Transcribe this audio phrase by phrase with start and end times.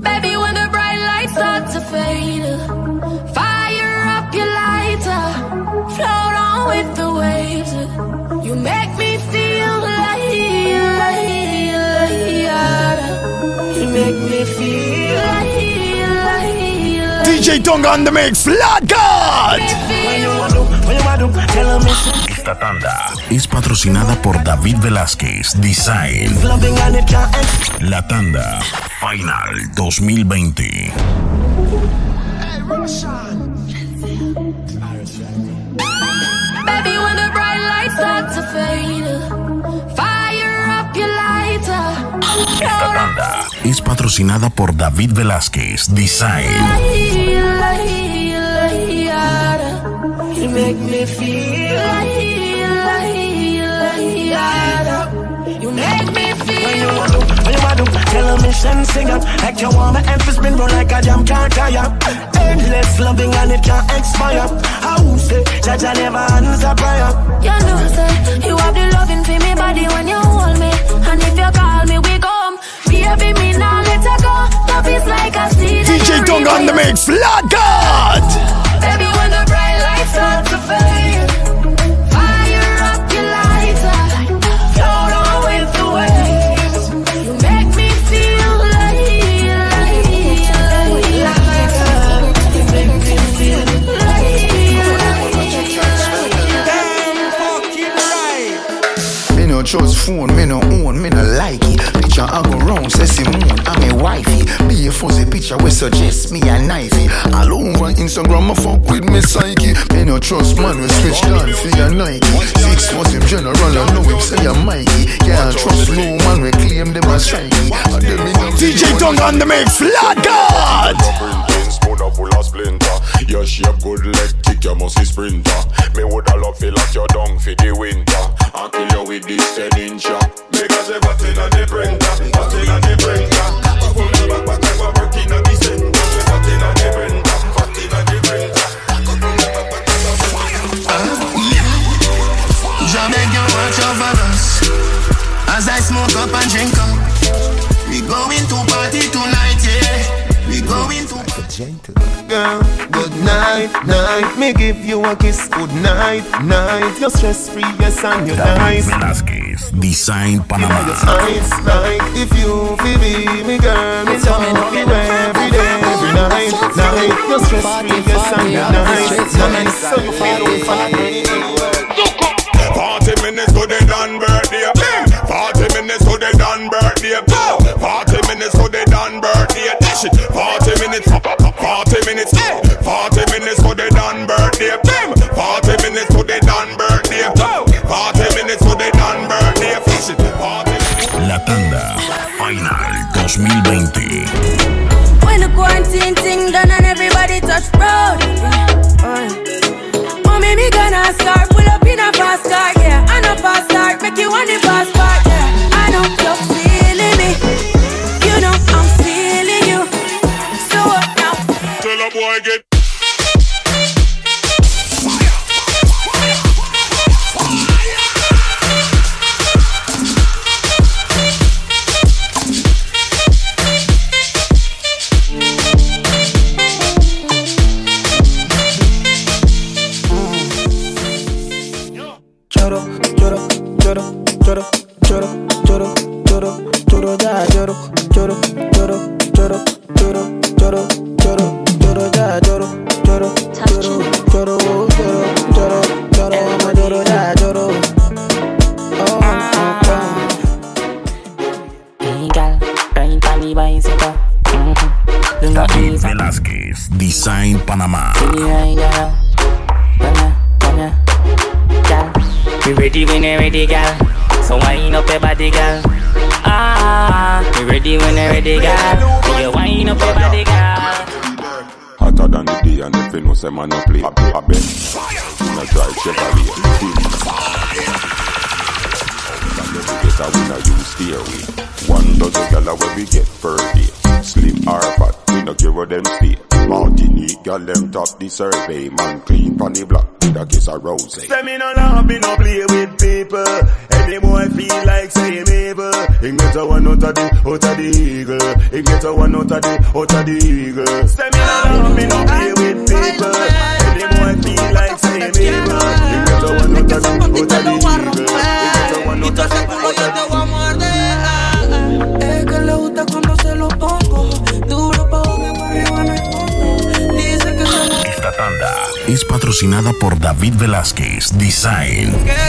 [0.00, 2.44] Baby, when the bright lights start to fade,
[3.34, 5.24] fire up your lighter,
[5.96, 7.72] float on with the waves.
[8.46, 10.32] You make me feel like,
[11.04, 11.28] like,
[12.48, 15.52] like, you make me feel like,
[16.24, 19.60] like, DJ Tonga on the mix, Flat God.
[22.48, 26.34] Esta tanda es patrocinada por David Velázquez Design.
[27.80, 28.58] La tanda
[29.00, 30.64] Final 2020.
[36.64, 39.04] Baby, when the bright lights start to fade,
[39.94, 41.84] fire up your lighter,
[42.62, 46.48] Esta tanda es patrocinada por David Velázquez Design.
[50.34, 52.37] You make me feel like,
[57.88, 60.68] When you a do, tell a mission singer Like you want my emphasis spin roll
[60.68, 61.98] like a jam can't tire.
[62.40, 64.48] Endless loving and it can't expire.
[64.84, 67.10] How say, Jaja never answer prayer.
[67.42, 68.97] You know, say, you have the
[110.28, 112.20] trust man, we switch down for your Nike.
[112.60, 115.06] Six months him general, I know him say I'm Mikey.
[115.24, 117.72] Can't trust no man, we claim them as strikey.
[117.88, 121.00] And them me no DJ Tonga on the mix, Flat God.
[121.72, 122.86] Spoon up full of splinter.
[123.26, 125.60] Your shape good leg kick, you must be sprinter.
[151.58, 151.92] To
[152.28, 157.62] Girl, good night, night Me give you a kiss, good night, night You're stress free,
[157.80, 160.94] yes, and you're David nice Velázquez Design Your Panamá.
[161.18, 166.54] eyes like if you feel be me girl, me love you every day, every night,
[166.78, 167.10] night.
[167.28, 169.74] You're stress free, yes, and you're nice, nice.
[169.82, 170.94] So you feel fine.
[172.78, 174.62] Forty minutes to the done birthday.
[175.26, 177.18] Forty minutes to the done birthday.
[177.82, 179.47] Forty minutes to the done birthday.
[179.98, 180.14] Dash it.
[180.30, 181.10] Forty minutes.
[181.10, 182.32] Forty minutes.
[182.82, 184.76] Forty minutes to the done birthday.
[185.34, 187.26] Forty minutes to the done birthday.
[187.34, 189.74] Forty minutes to the done birthday.
[189.86, 190.18] Fish it.
[190.38, 190.78] Forty
[191.26, 191.98] La tanda
[192.38, 192.70] Final
[193.26, 194.26] 2020.
[195.26, 198.67] When the quarantine thing done and everybody touch road.
[294.08, 295.92] Any boy feel like say him evil.
[296.22, 298.40] He get a one out of the, out of the eagle.
[298.72, 300.86] He get a one out of the, out of the eagle.
[301.04, 303.36] Say me no me no play with people.
[303.84, 305.76] Any boy feel like say evil.
[306.08, 307.36] He get a one out of the, out of the eagle.
[307.36, 310.48] He get a one out of the, out of the eagle.
[312.24, 314.30] Es que le gusta cuando se lo pongo
[314.66, 317.12] duro pa' que para arriba no hay fondo.
[317.12, 318.72] Dice que se Esta tanda
[319.06, 322.14] es patrocinada por David Velázquez Design.
[322.24, 322.48] Que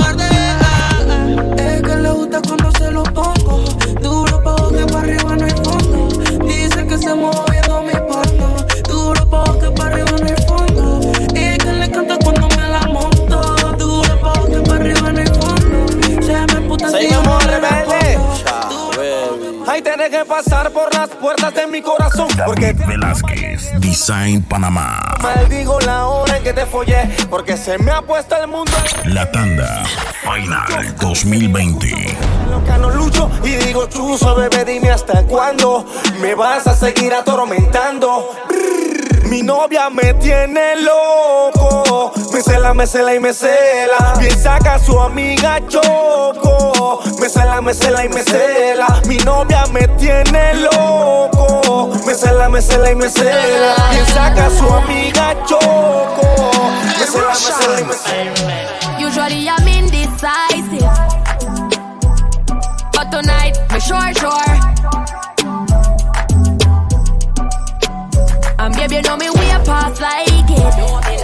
[20.11, 22.27] Que pasar por las puertas de mi corazón.
[22.45, 24.99] Porque David Velázquez Design Panamá.
[25.21, 27.09] maldigo la hora en que te follé.
[27.29, 28.73] Porque se me ha puesto el mundo.
[29.05, 29.83] La tanda
[30.21, 32.17] Final 2020.
[32.49, 35.85] Loca no lucho y digo chuzo, bebé, dime hasta cuándo
[36.19, 38.31] me vas a seguir atormentando.
[39.29, 44.13] Mi novia me tiene loco, me cela, me cela y me cela.
[44.17, 48.87] Piensa que a su amiga choco, me cela, me cela y me cela.
[49.05, 53.75] Mi novia me tiene loco, me cela, me cela y me cela.
[53.91, 59.07] Piensa que a su amiga choco, me cela, me cela y me cela.
[59.07, 60.89] Usually I'm indecisive.
[62.91, 64.71] But tonight, me sure, sure.
[68.57, 71.20] And baby, you know me way past like it.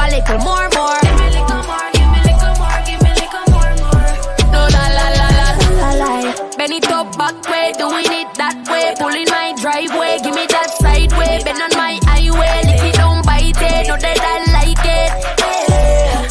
[0.00, 0.96] A little more, more.
[1.04, 4.08] Give me little more, give me little more, give me little more, more.
[4.48, 6.10] Do la la la la la
[6.72, 8.94] it up back way, doing it that way.
[8.96, 11.42] Pulling my driveway, give me that side way.
[11.44, 13.88] Bend on my highway, lick it down, bite it.
[13.88, 15.10] Know that I like it.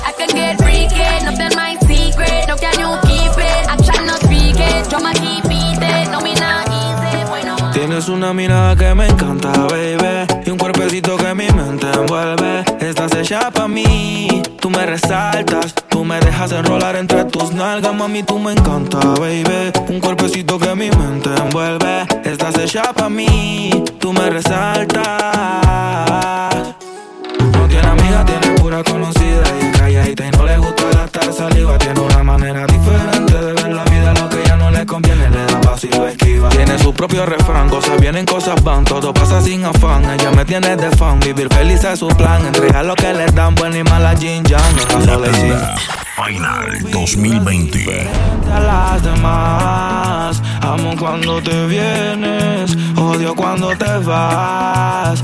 [0.02, 2.48] I can get freaky, nothing my secret.
[2.50, 3.62] No can you keep it?
[3.70, 4.90] Action no speak it.
[4.90, 6.10] Drama keep beating.
[6.10, 7.54] No me not easy, bueno.
[7.72, 10.26] Tienes una mirada que me encanta, baby.
[10.46, 12.59] Y un cuerpecito que mi mente envuelve.
[13.02, 14.42] Estás hecha pa' mí.
[14.60, 15.74] Tú me resaltas.
[15.88, 18.24] Tú me dejas enrolar entre tus nalgas, mami.
[18.24, 19.72] Tú me encanta, baby.
[19.88, 22.06] Un cuerpecito que mi mente envuelve.
[22.26, 23.86] Estás hecha pa' mí.
[24.02, 25.06] Tú me resaltas.
[27.54, 29.44] No tiene amiga, tiene pura conocida.
[29.62, 31.78] Y calladita y no le gusta gastar saliva.
[31.78, 34.14] Tiene una manera diferente de ver la vida.
[34.16, 34.39] Lo que
[34.90, 36.50] conviene, le da paso y lo esquiva.
[36.50, 38.84] Tiene su propio refrán, cosas vienen, cosas van.
[38.84, 40.04] Todo pasa sin afán.
[40.10, 41.20] Ella me tiene de fan.
[41.20, 42.46] Vivir feliz es su plan.
[42.46, 44.76] Entregar lo que le dan, buena y mala Jin Yang.
[44.78, 45.76] La tanda
[46.16, 48.10] Final 2020.
[48.52, 50.42] a las demás.
[50.62, 55.24] Amo cuando te vienes, odio cuando te vas.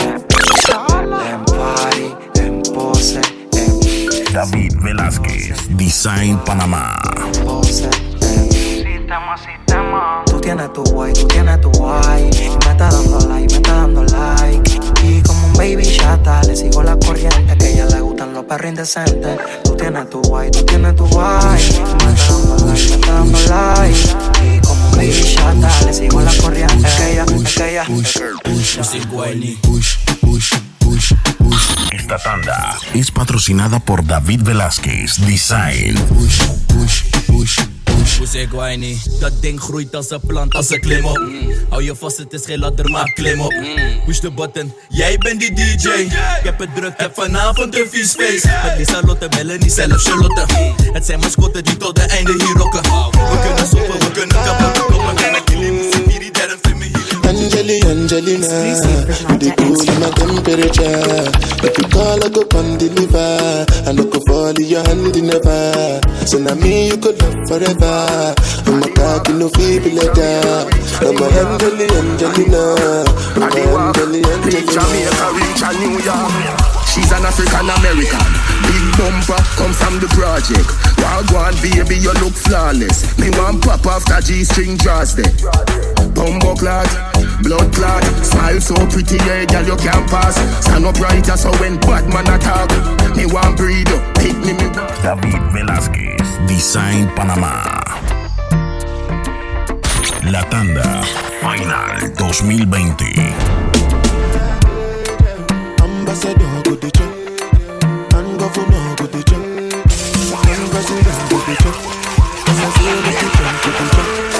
[4.33, 6.97] David Velázquez Design Panamá.
[10.25, 12.29] Tú tienes tu guay, tú tienes tu guay
[12.65, 16.81] Me está dando like, me está dando like Y como un baby chata, le sigo
[16.81, 20.63] la corriente Que a ella le gustan los perros indecentes Tú tienes tu guay, tú
[20.63, 21.61] tienes tu guay
[22.05, 23.99] Me está dando like, me está dando like
[24.45, 27.85] Y como un baby chata, le sigo la corriente que ella, que ella
[32.11, 35.95] Esta tanda es patrocinada por David Velázquez Design.
[38.17, 38.97] Hoe zeg whiny?
[39.19, 41.21] Dat ding groeit als een plant, als een klim op.
[41.69, 43.53] Hou je vast, het is geen ladder, maar klim op.
[44.05, 45.87] Push de button, jij bent die DJ.
[45.87, 48.45] Ik heb het druk, heb vanavond een vies feest.
[48.63, 50.45] Met Lisa Lotte, Melanie, zelf Charlotte.
[50.93, 52.81] Het zijn mascotten die tot de einde hier rocken.
[52.81, 55.17] We kunnen soppen, we kunnen kapotte koppen.
[55.17, 55.35] En
[57.31, 58.75] Angeli, Angelina,
[59.39, 61.31] the cool in my temperature.
[61.63, 63.63] If you call, I go come deliver.
[63.87, 66.03] I no go fall in your hand never.
[66.27, 68.35] So now me you could love forever.
[68.67, 70.67] I'm a cocky no feeble letter.
[71.07, 72.75] I'm a Angeli, Angelina.
[73.39, 74.67] I'm a Angeli, Angelina.
[74.67, 76.35] Jamaica, reach a New York.
[76.91, 78.27] She's an African American.
[78.67, 80.67] Big bumper come from the project.
[80.99, 83.07] Wagwan baby, you look flawless.
[83.15, 85.90] Me want pop off after G-string draws there.
[86.13, 86.87] Bumbo clot,
[87.43, 88.03] blood clot.
[88.23, 90.35] Smile so pretty, yeah, girl, you can't pass.
[90.63, 92.69] Stand up right, so when bad man attack,
[93.15, 94.67] me want breed up, pick me, me.
[95.01, 97.81] David Velázquez, Design Panamá.
[100.31, 101.01] La tanda
[101.41, 103.15] Final 2020.
[105.81, 106.89] Ambassador go the
[108.15, 108.47] and go
[109.07, 111.77] the check, and president go the check.
[112.47, 113.69] As I say, make you jump to.
[113.71, 114.30] Ambassador go the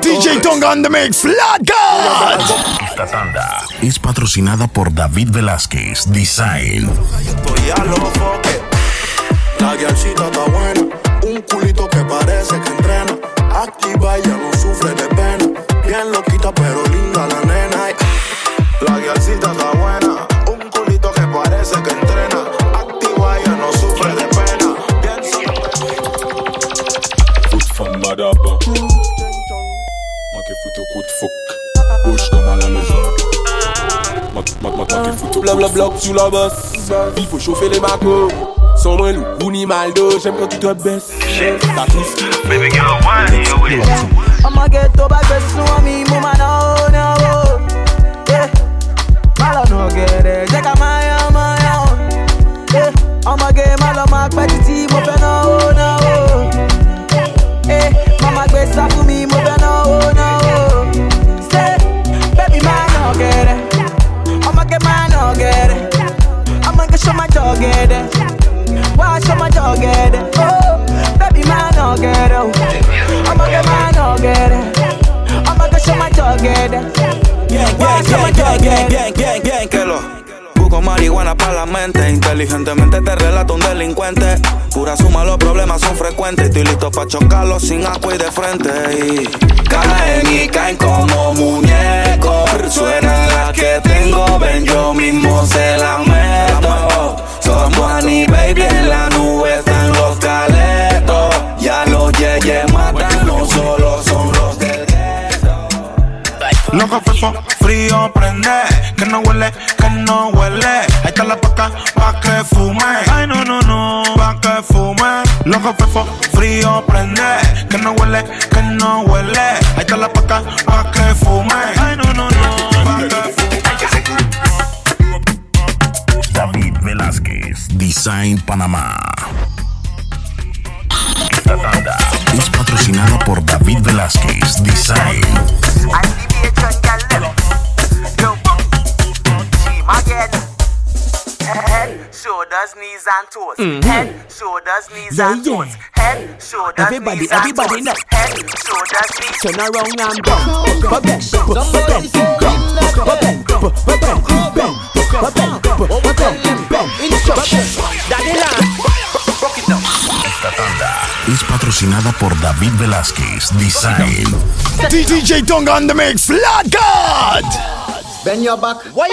[0.00, 2.40] DJ Tonga on the mix, Flat God.
[2.84, 6.90] Esta tanda es patrocinada por David Velázquez, Design.
[7.20, 8.60] Estoy a los foques.
[9.60, 10.80] La guialcita está buena.
[11.22, 13.16] Un culito que parece que entrena.
[13.54, 14.53] Activa, no
[34.76, 36.50] Mwen tanke foto Blabla la bas
[37.16, 38.32] Il faut chauffer les macos.
[38.76, 41.12] Son mwen lou, ou maldo J'aime quand tu te baisse
[41.76, 41.86] Ta
[42.48, 44.44] Baby girl, why you with it?
[44.44, 46.84] I'ma get to by best man malo
[57.66, 57.90] Yeah.
[58.20, 58.46] Mama
[69.76, 70.38] get it?
[70.38, 70.84] Oh,
[71.18, 73.28] baby man no get it.
[73.28, 74.78] I'ma get man no get it.
[75.48, 77.14] I'ma go show my dog get it.
[79.70, 80.00] Que lo
[80.54, 84.36] Busco marihuana para la mente, inteligentemente te relato un delincuente.
[84.72, 86.46] Pura suma, los problemas son frecuentes.
[86.46, 88.70] Estoy listo para chocarlos sin agua y de frente.
[88.98, 89.26] Y
[89.68, 92.50] caen y caen como muñecos.
[92.70, 96.13] Suena la que tengo, ven, yo mismo se la.
[97.74, 101.34] Somos Annie Baby en la nube están los caletos.
[101.58, 104.84] Ya los yeyes matan, no solo son los del
[106.72, 108.50] Loco fefo, frío prende,
[108.96, 110.66] que no huele, que no huele.
[110.66, 112.82] Ahí está la paca pa' que fume.
[113.12, 115.22] Ay no no no, pa' que fume.
[115.44, 117.22] Loco fefo, frío prende,
[117.70, 119.38] que no huele, que no huele.
[119.38, 120.73] Ahí está la paca pa'
[128.24, 128.96] Design Panamá.
[131.30, 131.94] Esta tanda
[132.32, 135.20] es patrocinada por David Velázquez, Design.
[141.44, 143.58] Head, shoulders, knees and toes.
[143.58, 143.82] Mhm.
[143.84, 145.56] Head, shoulders, knees Yeah, and yeah.
[145.56, 145.68] toes.
[145.92, 147.92] Head, shoulders, Everybody, knees everybody and now.
[147.92, 148.04] toes.
[148.10, 148.32] Head,
[148.64, 149.40] shoulders, knees.
[149.42, 150.46] Turn around and bend,
[150.90, 152.64] ba bend, ba bend, bend, ba bend,
[153.04, 153.94] ba bend, bend, ba
[154.56, 155.62] bend, ba bend,
[156.70, 156.90] bend.
[157.00, 157.64] Instruction.
[158.08, 158.66] Daddy land.
[159.42, 159.82] Rock it down.
[160.24, 164.26] Esta tanda es patrocinada por David Velázquez, Design.
[164.90, 167.44] DJ Tonga on the mix, Flat God.
[168.24, 168.78] Bend your back.
[168.94, 169.08] Why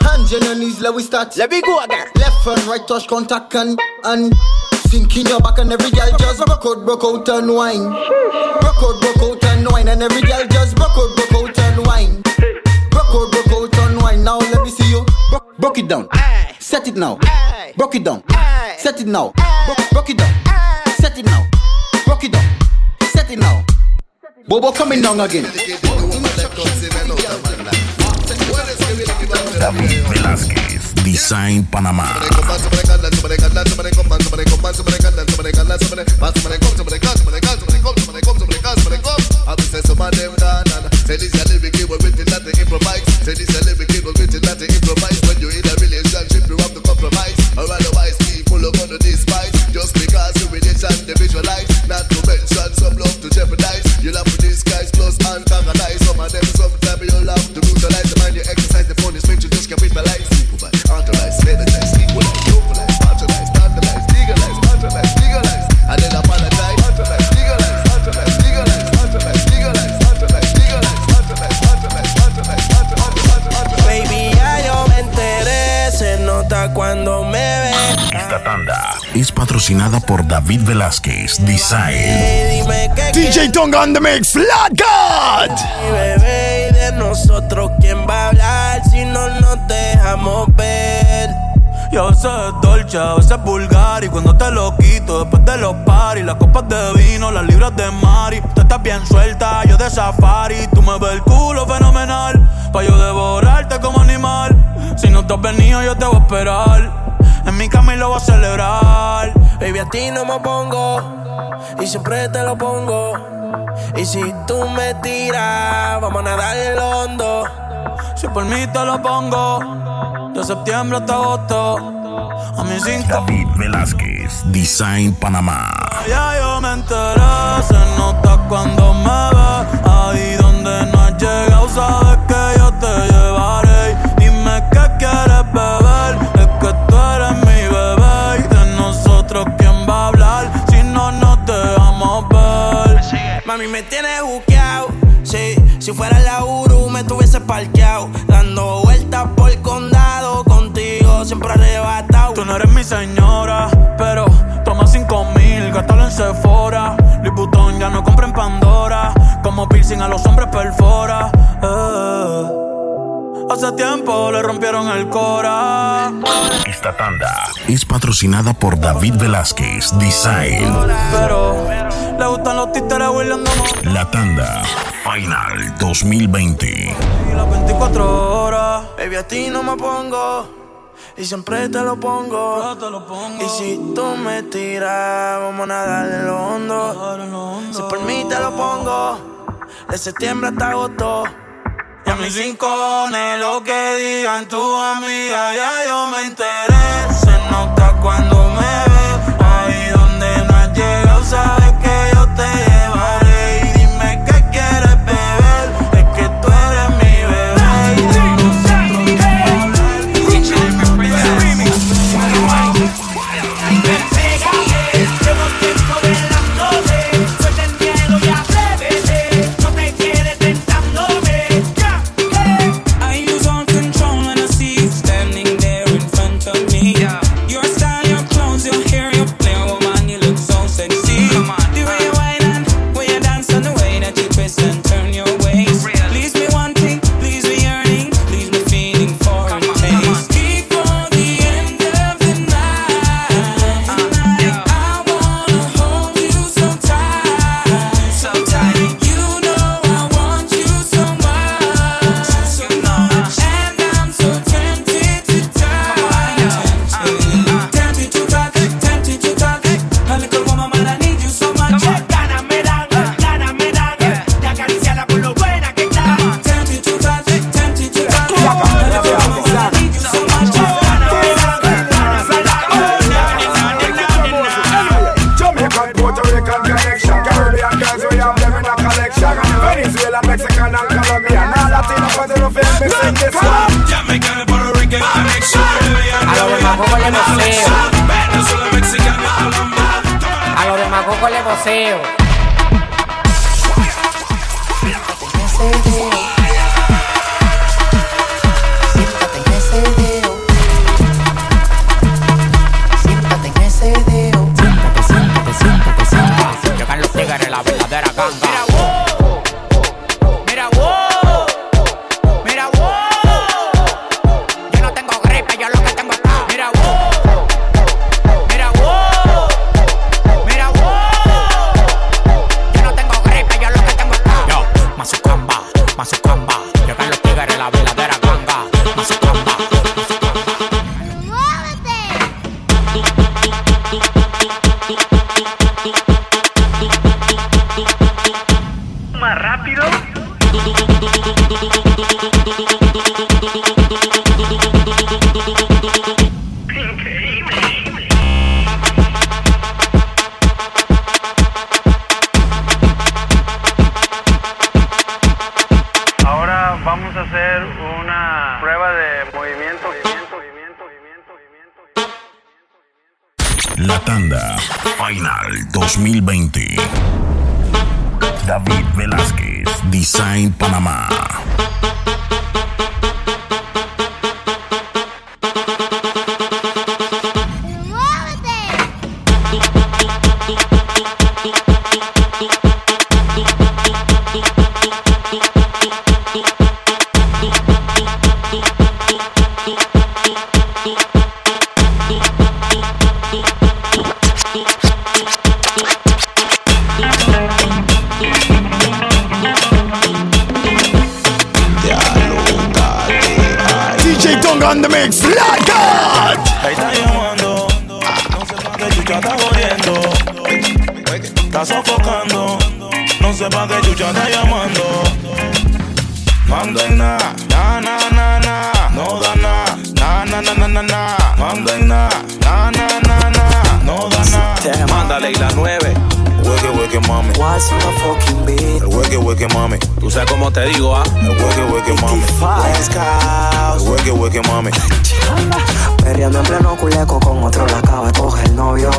[0.00, 1.36] Hands on your knees, let we start.
[1.36, 2.06] Let me go again.
[2.16, 4.32] Left and right touch contact and and
[4.88, 7.90] sink in your back and every girl just broke out, broke out and wine.
[8.60, 11.86] Broke out, broke out and wine and every girl just broke out, broke out and
[11.86, 12.22] wine.
[12.90, 14.24] Broke out, broke out and wine.
[14.24, 14.38] Now
[15.72, 16.08] Broke, broke it down.
[16.58, 17.18] Set it now.
[17.76, 18.22] Broke it down.
[18.76, 19.32] Set it now.
[19.64, 20.34] Broke, broke it down.
[21.00, 21.48] Set it now.
[22.04, 22.44] Broke it down.
[23.00, 23.64] Set it now.
[24.46, 25.44] Bobo coming down again.
[25.44, 25.88] David
[30.12, 32.20] Velázquez, Design Panamá.
[43.24, 43.91] Just
[79.42, 82.64] patrocinada por David Velázquez, Design.
[83.12, 85.50] DJ Tonga on the mix, Flat God.
[85.90, 91.28] bebé y de nosotros quién va a hablar si no nos dejamos ver.
[91.90, 94.04] Y a veces es dolce, a veces es vulgar.
[94.04, 97.74] Y cuando te lo quito, después de los paris, las copas de vino, las libras
[97.74, 98.40] de Mari.
[98.54, 100.68] Tú estás bien suelta, yo de safari.
[100.72, 102.48] Tú me ves el culo fenomenal.
[102.72, 104.56] Pa' yo devorarte como animal.
[104.96, 107.11] Si no te has venido, yo te voy a esperar.
[107.44, 109.32] En mi cama y lo voy a celebrar.
[109.60, 111.00] Baby, a ti no me pongo.
[111.80, 113.12] Y siempre te lo pongo.
[113.96, 117.44] Y si tú me tiras, vamos a nadar el hondo.
[118.16, 121.76] Si por mí te lo pongo, de septiembre hasta agosto.
[122.58, 123.08] A mis cinco.
[123.08, 125.70] David Velázquez, Design Panamá.
[126.08, 129.90] Ya yo me enteré, se nota cuando me ve.
[129.90, 131.51] Ahí donde no has llegado,
[143.62, 144.88] Mami, me tienes buqueado.
[145.22, 148.08] Sí, si fuera la Uru, me tuviese parqueado.
[148.26, 150.42] Dando vueltas por el condado.
[150.44, 152.34] Contigo siempre arrebatado.
[152.34, 154.26] Tú no eres mi señora, pero
[154.64, 156.96] toma cinco mil, gástalo en Sephora.
[157.22, 159.14] Louis ya no compra en Pandora.
[159.44, 161.30] Como piercing a los hombres perfora.
[161.62, 162.58] Eh.
[163.50, 166.10] Hace tiempo le rompieron el cora.
[166.66, 170.74] Esta tanda es patrocinada por David Velázquez, Design.
[171.12, 171.68] Pero
[172.18, 173.50] le gustan los títeres huirleando
[173.84, 174.62] La tanda
[175.04, 176.66] Final 2020.
[176.66, 178.84] y las 24 horas.
[178.96, 180.46] Baby, a ti no me pongo.
[181.16, 182.76] Y siempre te lo pongo.
[183.40, 187.72] Y si tú me tiras, vamos a nadar en lo hondo.
[187.72, 189.18] Si por mí te lo pongo.
[189.88, 191.24] De septiembre hasta agosto.
[192.06, 197.14] Y a mis rincones, lo que digan tu amiga, ya yo me enteré.
[197.20, 199.01] Se nota cuando me ve.
[291.62, 292.21] seu.
[370.58, 371.31] Panamá.
[405.02, 406.38] Tonga on the mix, Lord God.
[406.62, 409.94] Ahí está llamando, no sé pa' qué chucha está jodiendo.
[411.44, 412.58] Está sofocando,
[413.20, 415.02] no sé pa' qué chucha está llamando.
[416.46, 420.82] Manda en na, na na na na, no da na, na na na na na
[420.82, 421.16] na.
[421.38, 422.08] Manda en na,
[422.40, 424.86] na na na na, no da na.
[424.86, 425.94] Mándale y la nueve.
[426.92, 427.32] Hueque, hueque, mami.
[427.38, 428.82] What's the fucking beat?
[428.82, 429.78] El hueque, hueque, mami.
[429.98, 431.02] Tú sabes cómo te digo, ah.
[431.22, 432.22] El hueque, hueque, mami.
[433.72, 434.70] El hueque, hueque, mami.
[436.04, 438.90] Perreando en pleno culeco con otro la acaba de coger el novio.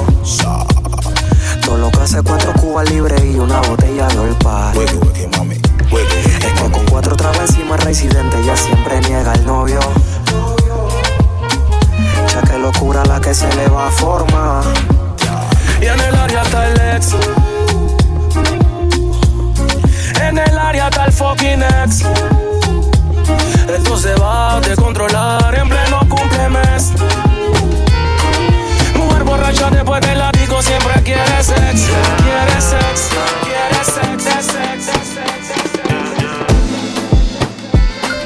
[1.63, 4.71] Todo lo que hace cuatro cubas libres y una botella de olpa.
[4.75, 5.56] Hueque, hueque, mami.
[5.56, 9.79] Es que con cuatro trabas encima residente ya siempre niega el novio.
[12.34, 14.63] Ya que locura la que se le va a formar.
[15.79, 17.15] Y en el área está el ex.
[20.75, 22.01] El fucking ex.
[23.69, 26.93] Esto se va a descontrolar en pleno cumplemes.
[28.95, 31.89] Mujer borracha después del látigo siempre quiere sex.
[32.23, 33.09] Quiere sex,
[33.43, 35.71] quiere sex, sex, sex, sex.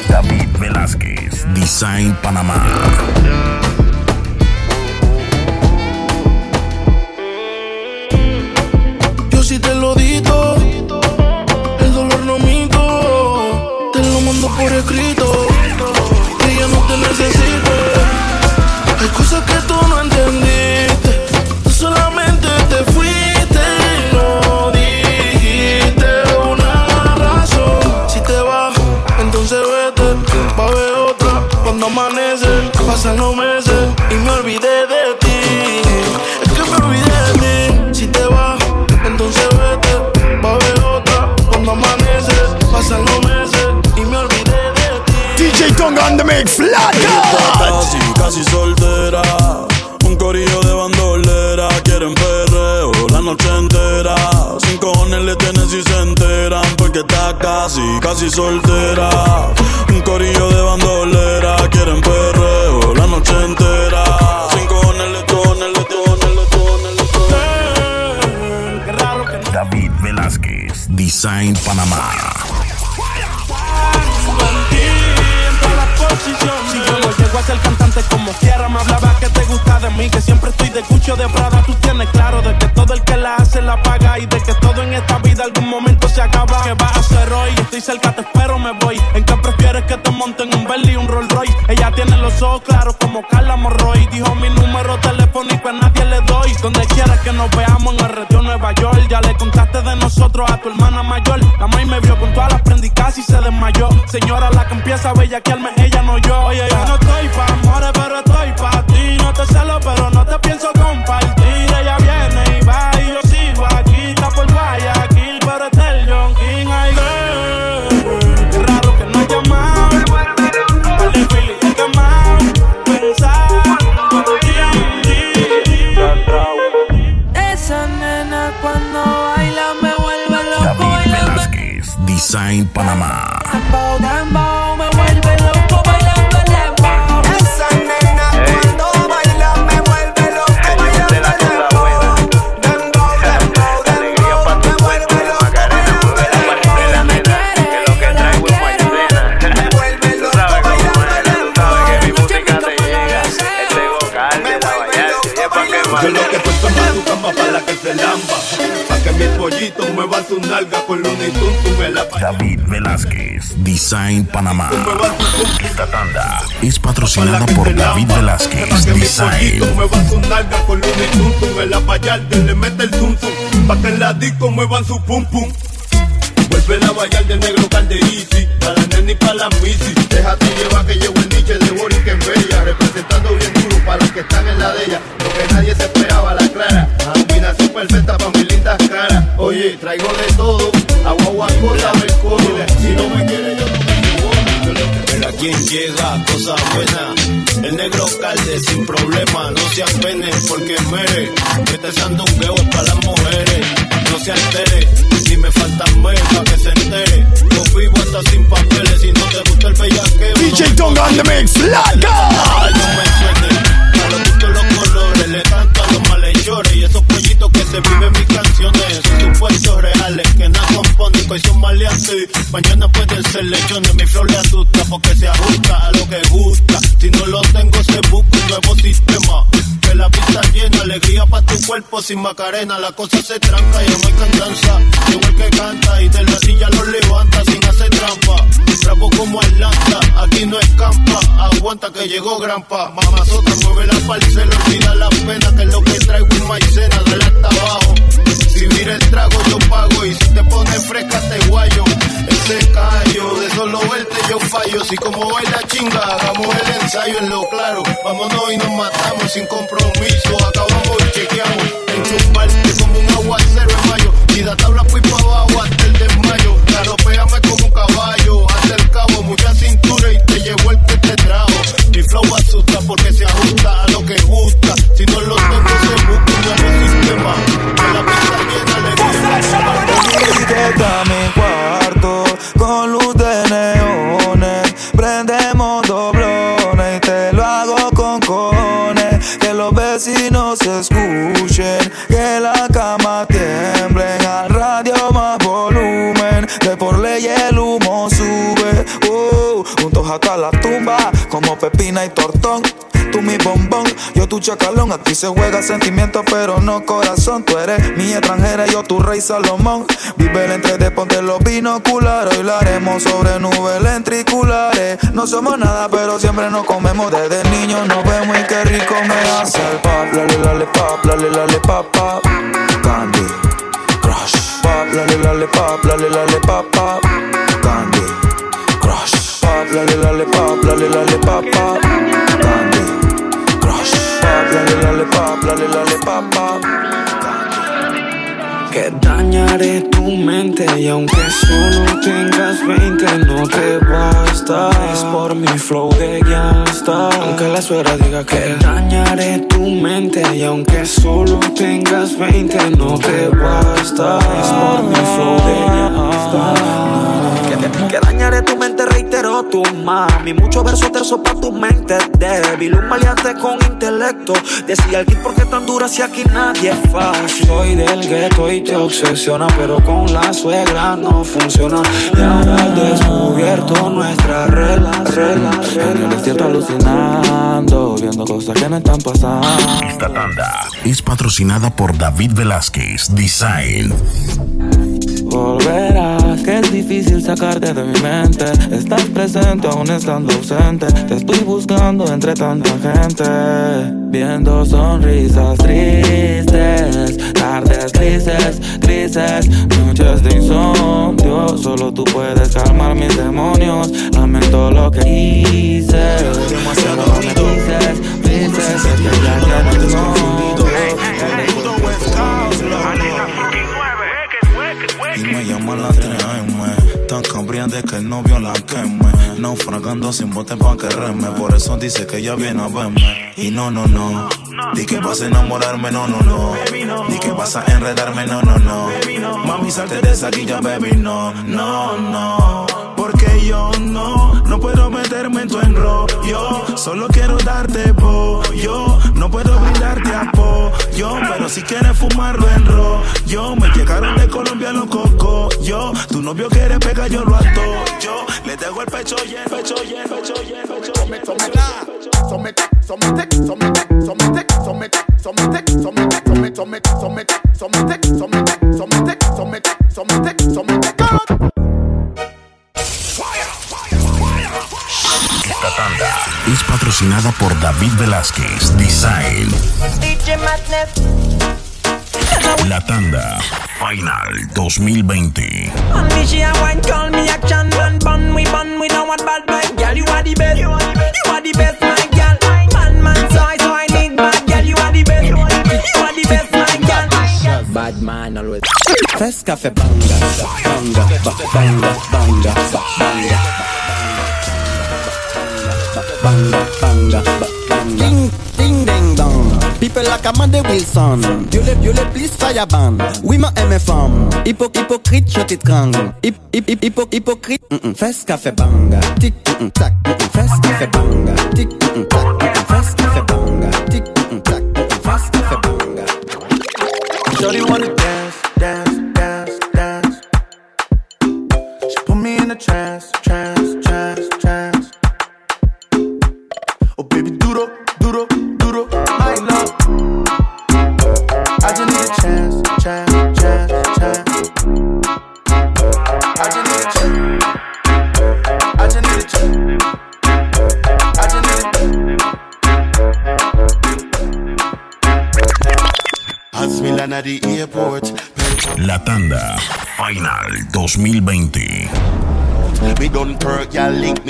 [0.07, 2.63] David Velázquez, Design Panamá.
[32.97, 35.39] Pasan los meses y me olvidé de ti.
[36.41, 37.33] Es que me olvidé de
[37.91, 37.99] ti.
[37.99, 38.57] Si te vas,
[39.05, 42.33] entonces vete, va a haber otra cuando amanece,
[42.71, 45.43] pasan los meses y me olvidé de ti.
[45.43, 46.57] DJ Tonga on the mix.
[46.57, 49.21] Casi, casi soltera.
[50.03, 51.69] Un corillo de bandolera.
[51.83, 54.15] Quieren perreo la noche entera.
[54.57, 56.65] Sin cojones le tienen si se enteran.
[56.77, 59.09] Porque está casi, casi soltera.
[59.89, 61.56] Un corillo de bandolera.
[87.87, 88.99] Cerca, te espero, me voy.
[89.13, 91.55] ¿En qué prefieres que te monten un Bentley y un Rolls Royce?
[91.69, 94.05] Ella tiene los ojos claros como Carla Morroy.
[94.11, 96.51] Dijo mi número telefónico a nadie le doy.
[96.61, 99.07] Donde quieras que nos veamos en el retiro Nueva York.
[99.09, 101.39] Ya le contaste de nosotros a tu hermana mayor.
[101.59, 103.87] La maíz me vio con todas las prendicas y se desmayó.
[104.07, 106.41] Señora, la que empieza a bellaquearme, ella no yo.
[106.41, 106.96] Oye, yo no
[162.27, 164.69] David Velázquez, Design Panamá.
[165.63, 169.63] Esta tanda es patrocinada por David Velázquez, Design.
[169.75, 171.61] muevan su nalga con tum.
[171.61, 173.65] En la vallarta le mete el zum zum.
[173.65, 175.49] Pa' que en la disco muevan su pum pum.
[176.49, 178.45] Vuelve la vallar del negro calderisi.
[178.59, 179.93] Pa' la nena y pa' la misi.
[180.09, 182.63] Déjate llevar que llevo el niche de Boris que bella.
[182.65, 184.99] Representando bien duro para los que están en la de ella.
[185.19, 186.89] Lo que nadie se esperaba, la clara.
[187.13, 189.23] Combinación perfecta pa' mis lindas caras.
[189.37, 190.71] Oye, traigo de todo.
[191.05, 191.47] Agua, agua,
[196.47, 197.67] cosa buena.
[197.67, 201.31] El negro calde sin problema, no se apene porque mere.
[201.73, 203.65] Este sandungueo es para las mujeres.
[204.11, 204.87] No se altere,
[205.25, 207.27] si me faltan ver pa' que se entere.
[207.51, 210.35] Yo vivo hasta sin papeles, si no te gusta el bellaqueo.
[210.35, 211.53] DJ Tonga on the mix,
[232.07, 232.79] sin macarena.
[232.79, 234.79] La cosa se tranca, ya no hay cantanza.
[235.11, 238.45] El que canta y de la silla lo levanta sin hacer trampa.
[238.81, 241.19] Trapo como Atlanta, aquí no escampa.
[241.37, 242.91] Aguanta que llegó grampa.
[242.91, 245.55] Mamazota, mueve la parcela, olvida la pena.
[245.57, 247.95] Que es lo que traigo es maicena, del hasta abajo.
[248.57, 250.03] Si mira el trago, yo pago.
[250.03, 251.83] Y si te pones fresca, te guayo.
[252.27, 254.83] Ese callo, de solo verte yo fallo.
[254.83, 257.83] Si como baila chinga, hagamos el ensayo en lo claro.
[258.03, 260.47] Vámonos y nos matamos sin compromiso.
[260.47, 261.67] Acabamos y chequeamos.
[261.97, 264.13] Enchufarte como un aguacero en mayo.
[264.35, 266.55] Y da tabla fui abajo hasta el desmayo.
[266.65, 268.49] Claro, pégame como un caballo.
[268.49, 271.61] Hasta el cabo, mucha cintura y te llevo el que te trajo.
[271.93, 274.73] Mi flow asusta porque se ajusta a lo que gusta.
[274.95, 275.21] Si no
[304.47, 304.93] chacalón.
[304.93, 307.43] Aquí se juega sentimiento, pero no corazón.
[307.43, 309.85] Tú eres mi extranjera, yo tu rey Salomón.
[310.15, 312.37] Vive el entre de ponte los binoculares.
[312.37, 314.99] Hoy lo haremos sobre nubes lentriculares.
[315.11, 317.11] No somos nada, pero siempre nos comemos.
[317.11, 320.13] Desde niño nos vemos y qué rico me hace el pop.
[320.13, 322.23] Lale, lale, pop, lale, lale, pop, pop.
[322.83, 323.27] Candy
[324.01, 324.61] Crush.
[324.61, 327.01] Pop, lale, lale, pop, lale, lale, pop, pop.
[327.61, 327.99] Candy
[328.79, 329.41] Crush.
[329.41, 331.81] Pop, lale, lale, pop, lale, lale, pop, pop.
[332.41, 332.76] Candy.
[334.57, 336.61] Lale, pop, lale, lale, pop, pop.
[338.71, 344.69] Que dañaré tu mente y aunque solo tengas 20 no te basta.
[344.93, 350.43] Es por mi flow de gangsta Aunque la suegra diga que dañaré tu mente y
[350.43, 354.17] aunque solo tengas 20 no te basta.
[354.41, 357.16] Es por mi flow de gangsta
[357.87, 360.33] que, dañaré tu mente, reitero tu mami.
[360.33, 362.75] Mucho verso terzo pa' tu mente débil.
[362.75, 364.33] Un maleante con intelecto.
[364.65, 367.47] Decía el kit, ¿por qué tan dura si aquí nadie es fácil?
[367.47, 371.81] Soy del gueto y te obsesiona, pero con la suegra no funciona.
[372.15, 375.57] Y ahora he descubierto nuestra relación.
[375.77, 379.47] En el desierto alucinando, viendo cosas que no están pasando.
[379.87, 383.93] Esta tanda es patrocinada por David Velázquez Design.
[385.29, 388.45] Volverás, que es difícil sacarte de mi mente.
[388.71, 390.87] Estás presente aún estando ausente.
[390.87, 393.23] Te estoy buscando entre tanta gente.
[394.09, 401.57] Viendo sonrisas tristes, tardes grises, grises, noches de insomnio.
[401.57, 403.91] Solo tú puedes calmar mis demonios.
[404.13, 405.97] Lamento lo que hice.
[406.49, 410.37] Demasiado me dices, dices que ya tienes novio.
[412.99, 413.26] Y
[415.27, 419.05] me llama a las 3 AM Tan cambriante que el novio la queme.
[419.37, 421.27] Naufragando sin bote pa' que reme.
[421.31, 423.33] Por eso dice que ella viene a verme.
[423.37, 424.27] Y no, no, no.
[424.73, 426.53] Di que vas a enamorarme, no, no, no.
[427.09, 428.89] Di que vas a enredarme, no, no, no.
[429.45, 435.43] Mami, salte de esa guilla, baby, no, no, no Porque yo no, no puedo meterme
[435.43, 442.45] en tu enrollo Solo quiero darte pollo No puedo brindarte apoyo Pero si quieres fumarlo
[442.49, 447.33] en rollo Me llegaron de Colombia los cocos Yo, tu novio quiere pegar, yo lo
[447.33, 447.61] ato
[448.01, 450.33] Yo le dejo el pecho pecho lleno, pecho
[451.09, 451.67] pecho
[452.27, 454.93] somete, somete, somete, somete, somete,
[455.23, 458.17] somete, somete, somete, somete, somete, somete,
[466.87, 469.51] patrocinada por David Velázquez, Design.
[472.69, 473.37] La tanda
[473.77, 475.73] Final 2020.
[489.17, 491.15] Fes banga, banga, banga,
[491.53, 492.53] banga, banga,
[492.97, 493.66] banga.
[497.97, 499.49] Ding, ding, ding, dong.
[499.79, 501.21] People like Amanda Wilson.
[501.49, 502.97] Violé, violé, please fire ban.
[503.23, 504.29] Oui, ma femme.
[504.45, 506.13] Hypo, hypocrite, je t'étrangle.
[506.23, 507.61] Hip, hip, hip, hypo, hypocrite.
[507.71, 507.95] Mm -mm.
[507.95, 508.99] Fest café banga.
[509.19, 509.93] Tic, mm -mm, tac.
[510.05, 510.29] Mm -mm.
[510.31, 511.33] Fest café banga.
[511.55, 512.36] Tic, mm -mm, tac.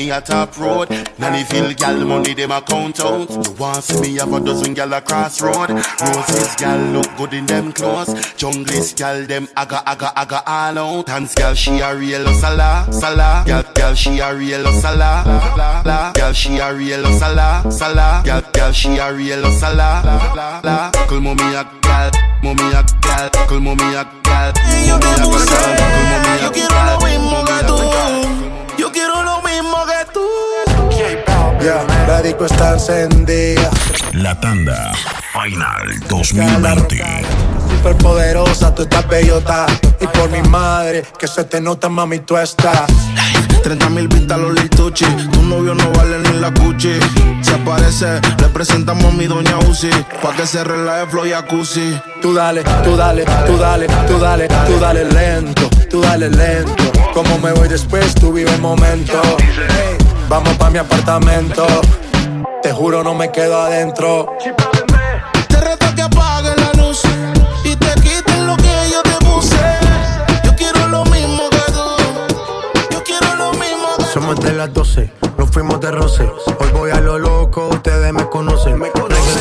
[0.07, 0.89] Me a top road.
[1.17, 3.29] Nanny feel gal money them a count out.
[3.29, 5.69] You want see me have a dozen gal a crossroad.
[5.69, 8.09] Roses gal look good in them clothes.
[8.39, 11.05] Junglist gal them aga aga aga all out.
[11.07, 13.43] Dance gal she a real sala sala.
[13.45, 15.23] Gal gal she a real sala
[15.57, 16.11] la la.
[16.13, 18.21] Gal she a real sala sala.
[18.25, 20.91] Gal gal she a real sala la la.
[21.07, 22.11] Call mommy a gal,
[22.43, 24.53] mommy a gal, call mommy a gal,
[24.87, 28.36] mommy a gal, call mommy a Yo quiero mismo que tú.
[28.97, 30.25] Quiero lo mismo que tú.
[31.63, 33.69] Ya, la disco está encendida.
[34.13, 34.91] La Tanda
[35.33, 37.56] Final 2020.
[37.77, 39.67] Super poderosa, tú estás bellota.
[40.01, 42.87] Y por mi madre, que se te nota, mami, tú estás.
[43.61, 45.05] 30 mil vistas los lituchi.
[45.05, 46.99] Tu novio no vale ni la cuchi.
[47.41, 49.91] Si aparece, le presentamos a mi doña Uzi.
[50.23, 52.01] Pa' que se relaje flow y jacuzzi.
[52.19, 56.83] Tú dale, tú dale, tú dale, tú dale, tú dale lento, tú dale lento.
[57.13, 59.21] Como me voy después, tú vive el momento.
[59.37, 61.67] Hey, vamos pa' mi apartamento.
[62.63, 64.35] Te juro, no me quedo adentro.
[74.27, 76.23] Somos de las 12, nos fuimos de roce.
[76.59, 78.77] Hoy voy a lo loco, ustedes me conocen.
[78.77, 79.39] Me conocen.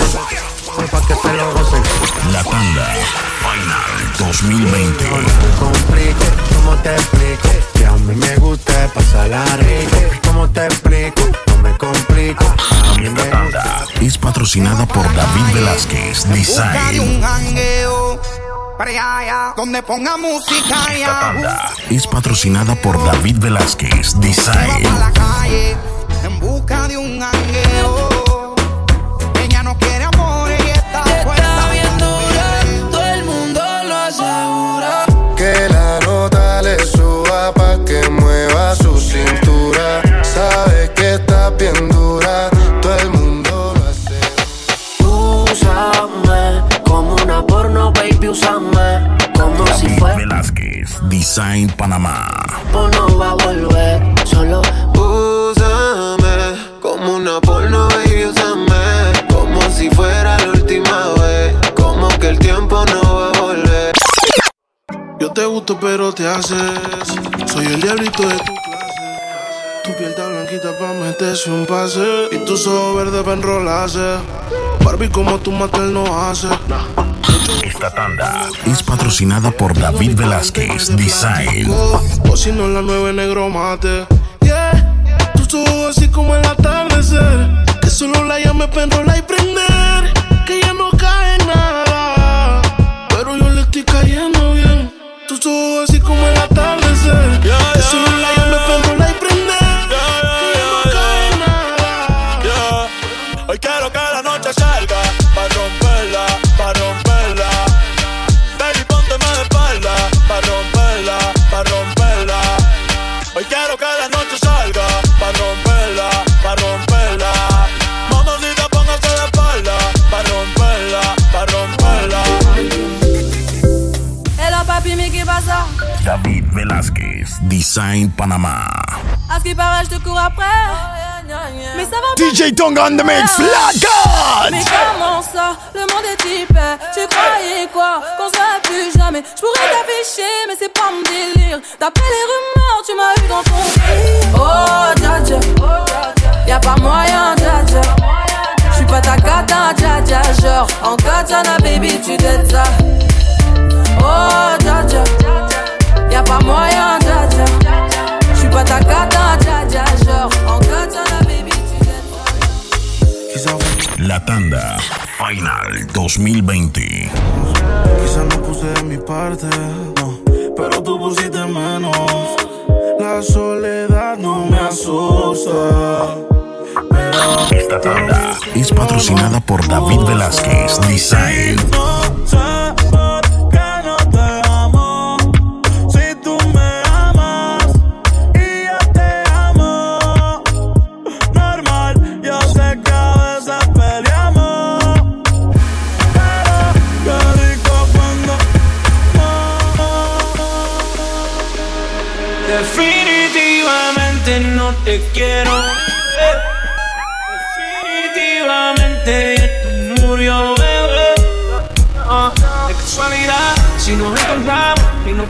[0.92, 1.82] Pa' que se lo gocen.
[2.30, 2.94] La Tanda
[3.40, 5.04] Final 2020.
[5.58, 7.48] complico, ¿cómo te explico?
[7.74, 9.96] Que a mí me gusta pasarla rico.
[10.24, 11.22] ¿Cómo te explico?
[11.48, 12.44] No me complico.
[12.44, 13.86] A mí me gusta.
[14.00, 17.24] Es patrocinada por David Velázquez Design.
[19.56, 21.20] Donde ponga música Esta ya.
[21.20, 24.82] tanda es patrocinada por David Velázquez Design.
[24.82, 25.76] pa' la calle
[26.24, 28.15] en busca de un jangueo.
[65.66, 66.60] Gusto pero te haces.
[67.46, 68.94] Soy el diablito de tu clase.
[69.82, 72.28] Tu piel está blanquita pa' meterse un pase.
[72.30, 74.18] Y tus ojos verdes pa' enrolarse.
[74.84, 76.46] Barbie como tu matel no hace.
[77.64, 81.68] Esta tanda es patrocinada por David Velázquez Design.
[82.30, 84.06] O si no la nueve negro mate.
[84.42, 84.94] Yeah
[85.34, 87.48] Tus ojos así como el atardecer.
[87.82, 89.75] Que solo la llame pa' enrolar y prender
[103.56, 105.00] Hoy quiero que la noche salga
[105.34, 106.26] para romperla,
[106.58, 107.48] para romperla.
[108.58, 109.94] Baby, pónteme de espalda
[110.28, 111.18] para romperla,
[111.50, 112.40] para romperla.
[113.34, 114.86] Hoy quiero que la noche salga
[115.18, 116.10] para romperla,
[116.42, 117.32] para romperla.
[118.10, 119.76] Mamacita, póngase de espalda
[120.10, 121.00] para romperla,
[121.32, 122.22] para romperla.
[124.36, 125.66] Hello papi, qu'est-ce ça
[126.04, 128.68] David Velázquez Design Panamá.
[129.42, 130.95] Qui paraît, je te cours après.
[131.76, 132.22] Mais ça va pas.
[132.22, 134.50] DJ Tonga on the mix, la God!
[134.50, 136.78] Mais comment ça Le monde est hyper.
[136.94, 138.00] Tu croyais quoi?
[138.16, 139.22] Qu'on se plus jamais.
[139.34, 141.60] Je pourrais t'afficher, mais c'est pas mon délire.
[141.80, 144.26] D'après les rumeurs, tu m'as eu dans ton lit.
[144.34, 145.38] Oh, dja dja.
[146.46, 147.80] Y'a pas moyen, dja dja.
[148.72, 150.22] J'suis pas ta cata, dja dja.
[150.42, 152.64] Genre, en katana, baby, tu t'aides ça.
[154.00, 155.04] Oh, dja dja.
[156.10, 157.44] Y'a pas moyen, dja dja.
[158.34, 159.36] J'suis pas ta cata,
[164.06, 164.76] La tanda
[165.18, 166.80] Final 2020.
[166.80, 169.48] Quizás no puse de mi parte,
[169.96, 170.20] no,
[170.56, 171.96] pero tú pusiste menos.
[173.00, 176.14] La soledad no me asusta.
[177.50, 181.56] Esta tanda es patrocinada por David Velázquez Design.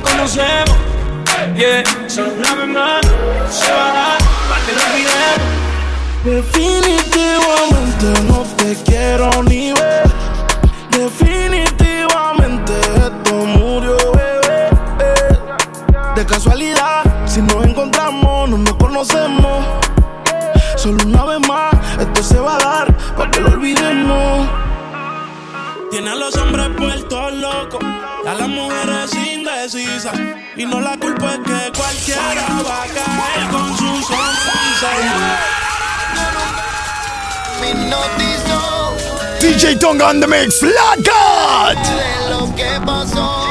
[0.03, 0.77] Conocemos.
[1.55, 3.07] Yeah, solo una vez más
[3.51, 4.19] se va a dar
[4.49, 5.57] para que lo olvidemos.
[6.25, 10.11] Definitivamente no te quiero ni ver.
[10.91, 14.71] Definitivamente esto murió, bebé.
[16.15, 19.65] De casualidad, si nos encontramos, no nos conocemos.
[20.77, 24.49] Solo una vez más, esto se va a dar para que lo olvidemos.
[25.91, 27.81] Tiene a los hombres puestos locos,
[28.27, 29.11] a las mujeres
[29.67, 30.15] indecisas.
[30.57, 34.91] Y no la culpa es que cualquiera va a caer con su sonrisa.
[37.61, 37.75] Me
[39.41, 41.77] DJ Tonga on the mix, Flat God.
[41.77, 43.46] de lo que pasó.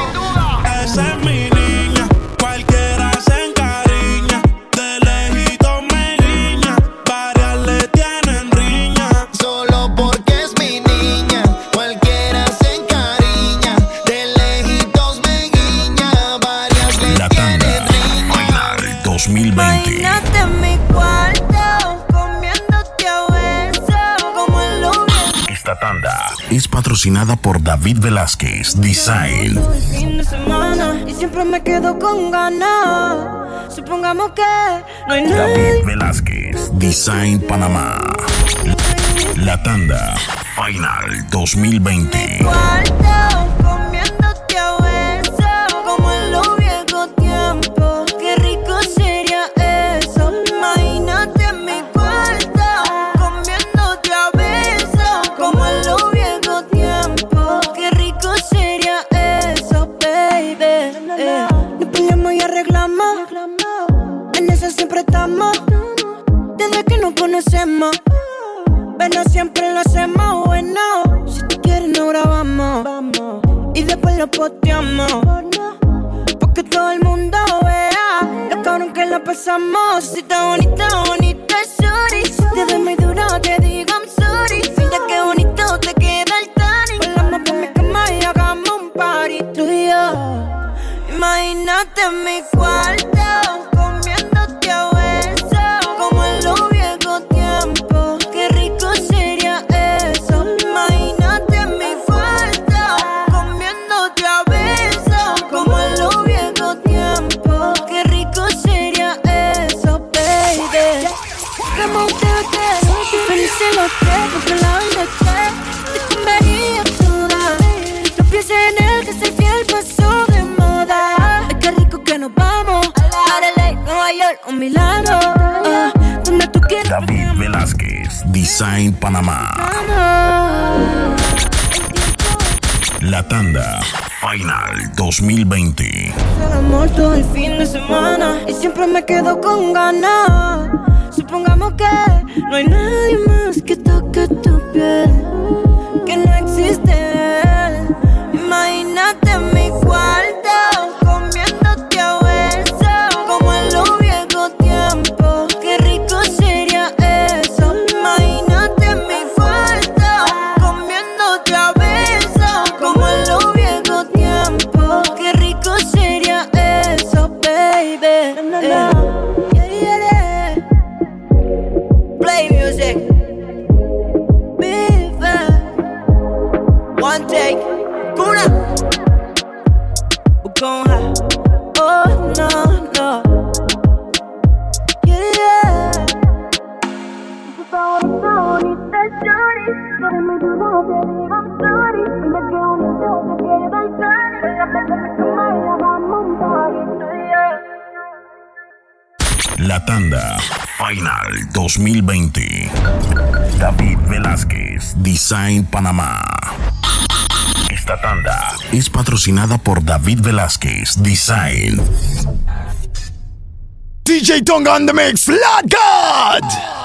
[26.76, 29.54] Patrocinada por David Velázquez Design.
[29.54, 33.74] Todo el fin de semana y siempre me quedo con ganas.
[33.74, 34.42] Supongamos que
[35.08, 35.72] no hay nadie.
[35.72, 37.98] David Velázquez Design Panamá.
[39.36, 40.16] La tanda
[40.54, 42.44] Final 2020.
[67.36, 67.94] Conocemos.
[68.98, 70.80] Pero siempre lo hacemos bueno.
[71.26, 72.86] Si tú quieres, no grabamos.
[73.74, 75.12] Y después lo posteamos.
[76.40, 80.04] Porque todo el mundo vea lo cabrón que la pasamos.
[80.04, 82.24] Si está bonita, bonita, sorry.
[82.24, 84.62] Si te doy muy duro, te digo I'm sorry.
[84.78, 87.14] Mira qué bonito te queda el tanning.
[87.16, 91.14] Volamos por mi cama y hagamos un party tú y yo.
[91.14, 93.75] Imagínate en mi cuarto,
[113.86, 115.12] feliz en los tres, porque la vida
[115.92, 117.38] que te comería toda.
[118.18, 120.98] No pienses en él, que ser fiel pasó de moda.
[121.18, 122.86] Ay, qué rico que nos vamos.
[122.96, 125.18] A LA, Nueva York o Milano.
[125.22, 125.92] ah,
[126.24, 126.88] donde tú quieras.
[126.88, 129.50] David Velázquez Design Panamá.
[133.00, 133.80] La tanda
[134.20, 136.12] Final 2020.
[136.46, 140.70] El amor todo el fin de semana y siempre me quedo con ganas.
[141.16, 141.84] Supongamos que
[142.42, 145.10] no hay nadie más que toque tu piel,
[205.28, 206.22] Design Panamá.
[207.68, 211.80] Esta tanda es patrocinada por David Velázquez Design.
[214.04, 216.75] DJ Tonga on the mix, Flat God.